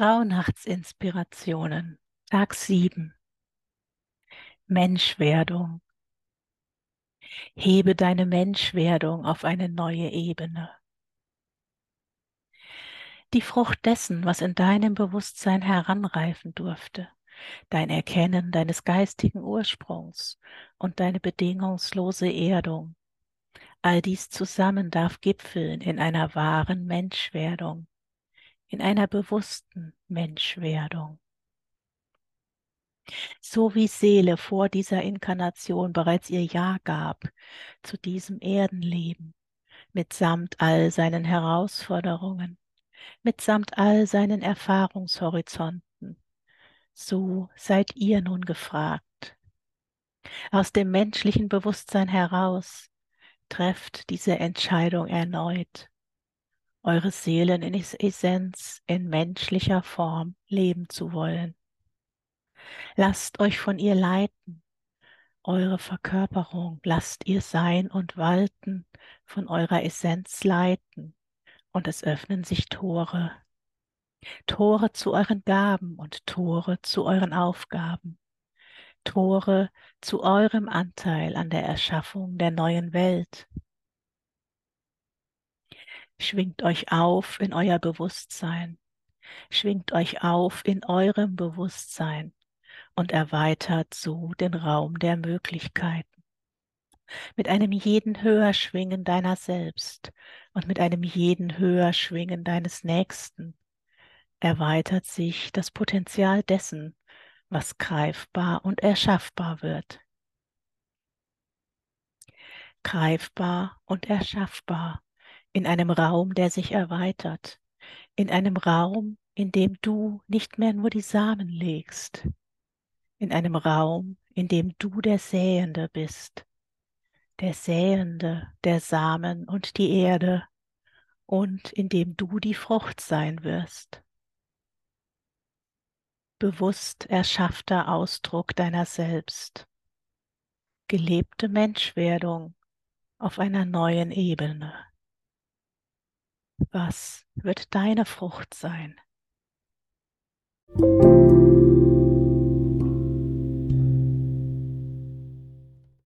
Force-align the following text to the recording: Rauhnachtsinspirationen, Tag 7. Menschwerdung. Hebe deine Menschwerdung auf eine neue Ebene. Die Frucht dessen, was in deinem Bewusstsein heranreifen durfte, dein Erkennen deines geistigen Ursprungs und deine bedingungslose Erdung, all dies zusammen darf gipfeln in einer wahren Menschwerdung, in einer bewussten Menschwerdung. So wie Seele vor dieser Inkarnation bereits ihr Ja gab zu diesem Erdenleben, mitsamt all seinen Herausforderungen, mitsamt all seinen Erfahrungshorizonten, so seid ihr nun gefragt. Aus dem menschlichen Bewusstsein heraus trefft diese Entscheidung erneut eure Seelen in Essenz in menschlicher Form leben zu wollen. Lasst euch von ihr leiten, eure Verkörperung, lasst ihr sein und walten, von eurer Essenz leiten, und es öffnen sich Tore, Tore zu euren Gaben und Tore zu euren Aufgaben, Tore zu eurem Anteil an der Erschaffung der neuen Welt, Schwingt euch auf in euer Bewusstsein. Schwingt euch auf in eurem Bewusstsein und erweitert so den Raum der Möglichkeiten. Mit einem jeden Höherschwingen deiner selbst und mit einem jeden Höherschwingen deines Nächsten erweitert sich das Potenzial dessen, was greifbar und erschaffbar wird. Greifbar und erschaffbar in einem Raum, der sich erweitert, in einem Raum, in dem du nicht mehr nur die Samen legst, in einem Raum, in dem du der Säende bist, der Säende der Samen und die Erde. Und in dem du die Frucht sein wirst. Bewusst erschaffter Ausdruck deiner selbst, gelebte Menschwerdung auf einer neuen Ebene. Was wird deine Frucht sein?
Rauhnachtsinspirationen, 0.00 1.98
Tag 2.30 2.54
7. 2.54 3.12
Menschwerdung. 4.66 5.82
Hebe 7.54 7.94
deine 7.94 8.24
Menschwerdung 8.24 9.26
auf 9.26 9.44
eine 9.44 9.68
neue 9.68 10.08
Ebene. 10.08 10.70
Die 13.34 13.42
Frucht 13.42 13.84
dessen, 13.84 14.24
was 14.24 14.40
in 14.40 14.54
deinem 14.54 14.94
Bewusstsein 14.94 15.60
heranreifen 15.60 16.54
durfte, 16.54 17.10
dein 17.68 17.90
Erkennen 17.90 18.52
deines 18.52 18.84
geistigen 18.84 19.40
Ursprungs 19.42 20.40
und 20.78 20.98
deine 20.98 21.20
bedingungslose 21.20 22.32
Erdung, 22.32 22.94
all 23.82 24.00
dies 24.00 24.30
zusammen 24.30 24.90
darf 24.90 25.20
gipfeln 25.20 25.82
in 25.82 25.98
einer 25.98 26.34
wahren 26.34 26.86
Menschwerdung, 26.86 27.86
in 28.70 28.80
einer 28.80 29.06
bewussten 29.06 29.92
Menschwerdung. 30.08 31.18
So 33.40 33.74
wie 33.74 33.88
Seele 33.88 34.36
vor 34.36 34.68
dieser 34.68 35.02
Inkarnation 35.02 35.92
bereits 35.92 36.30
ihr 36.30 36.44
Ja 36.44 36.78
gab 36.84 37.24
zu 37.82 37.98
diesem 37.98 38.38
Erdenleben, 38.40 39.34
mitsamt 39.92 40.60
all 40.60 40.92
seinen 40.92 41.24
Herausforderungen, 41.24 42.56
mitsamt 43.24 43.76
all 43.76 44.06
seinen 44.06 44.40
Erfahrungshorizonten, 44.40 46.22
so 46.92 47.48
seid 47.56 47.96
ihr 47.96 48.22
nun 48.22 48.42
gefragt. 48.42 49.36
Aus 50.52 50.72
dem 50.72 50.92
menschlichen 50.92 51.48
Bewusstsein 51.48 52.06
heraus 52.06 52.88
trefft 53.48 54.10
diese 54.10 54.38
Entscheidung 54.38 55.08
erneut 55.08 55.90
eure 56.82 57.10
Seelen 57.10 57.62
in 57.62 57.74
Essenz 57.74 58.82
in 58.86 59.08
menschlicher 59.08 59.82
Form 59.82 60.34
leben 60.48 60.88
zu 60.88 61.12
wollen. 61.12 61.54
Lasst 62.96 63.40
euch 63.40 63.58
von 63.58 63.78
ihr 63.78 63.94
leiten, 63.94 64.62
eure 65.42 65.78
Verkörperung, 65.78 66.80
lasst 66.84 67.26
ihr 67.26 67.40
sein 67.40 67.90
und 67.90 68.16
walten, 68.16 68.86
von 69.24 69.48
eurer 69.48 69.82
Essenz 69.84 70.44
leiten, 70.44 71.14
und 71.72 71.88
es 71.88 72.04
öffnen 72.04 72.44
sich 72.44 72.66
Tore, 72.66 73.32
Tore 74.46 74.92
zu 74.92 75.14
euren 75.14 75.42
Gaben 75.44 75.96
und 75.96 76.26
Tore 76.26 76.80
zu 76.82 77.04
euren 77.06 77.32
Aufgaben, 77.32 78.18
Tore 79.04 79.70
zu 80.00 80.22
eurem 80.22 80.68
Anteil 80.68 81.36
an 81.36 81.48
der 81.48 81.64
Erschaffung 81.64 82.36
der 82.36 82.50
neuen 82.50 82.92
Welt, 82.92 83.48
Schwingt 86.20 86.62
euch 86.62 86.92
auf 86.92 87.40
in 87.40 87.54
euer 87.54 87.78
Bewusstsein. 87.78 88.78
Schwingt 89.50 89.92
euch 89.92 90.22
auf 90.22 90.62
in 90.66 90.84
eurem 90.84 91.34
Bewusstsein 91.34 92.34
und 92.94 93.10
erweitert 93.10 93.94
so 93.94 94.34
den 94.34 94.52
Raum 94.52 94.98
der 94.98 95.16
Möglichkeiten. 95.16 96.22
Mit 97.36 97.48
einem 97.48 97.72
jeden 97.72 98.20
Höherschwingen 98.20 99.02
deiner 99.02 99.34
selbst 99.34 100.12
und 100.52 100.66
mit 100.68 100.78
einem 100.78 101.04
jeden 101.04 101.56
Höherschwingen 101.56 102.44
deines 102.44 102.84
Nächsten 102.84 103.56
erweitert 104.40 105.06
sich 105.06 105.52
das 105.52 105.70
Potenzial 105.70 106.42
dessen, 106.42 106.94
was 107.48 107.78
greifbar 107.78 108.66
und 108.66 108.82
erschaffbar 108.82 109.62
wird. 109.62 110.00
Greifbar 112.82 113.80
und 113.86 114.10
erschaffbar 114.10 115.02
in 115.52 115.66
einem 115.66 115.90
Raum, 115.90 116.34
der 116.34 116.50
sich 116.50 116.72
erweitert, 116.72 117.60
in 118.14 118.30
einem 118.30 118.56
Raum, 118.56 119.18
in 119.34 119.52
dem 119.52 119.76
du 119.80 120.20
nicht 120.26 120.58
mehr 120.58 120.72
nur 120.72 120.90
die 120.90 121.00
Samen 121.00 121.48
legst, 121.48 122.28
in 123.18 123.32
einem 123.32 123.56
Raum, 123.56 124.16
in 124.34 124.48
dem 124.48 124.74
du 124.78 125.00
der 125.00 125.18
Säende 125.18 125.88
bist, 125.88 126.46
der 127.40 127.54
Säende 127.54 128.52
der 128.64 128.80
Samen 128.80 129.48
und 129.48 129.78
die 129.78 129.90
Erde. 129.92 130.44
Und 131.26 131.70
in 131.70 131.88
dem 131.88 132.16
du 132.16 132.40
die 132.40 132.54
Frucht 132.54 133.00
sein 133.00 133.44
wirst. 133.44 134.02
Bewusst 136.40 137.06
erschaffter 137.06 137.86
Ausdruck 137.86 138.56
deiner 138.56 138.84
selbst, 138.84 139.68
gelebte 140.88 141.48
Menschwerdung 141.48 142.56
auf 143.18 143.38
einer 143.38 143.64
neuen 143.64 144.10
Ebene. 144.10 144.89
Was 146.72 147.26
wird 147.34 147.74
deine 147.74 148.04
Frucht 148.04 148.54
sein? 148.54 148.94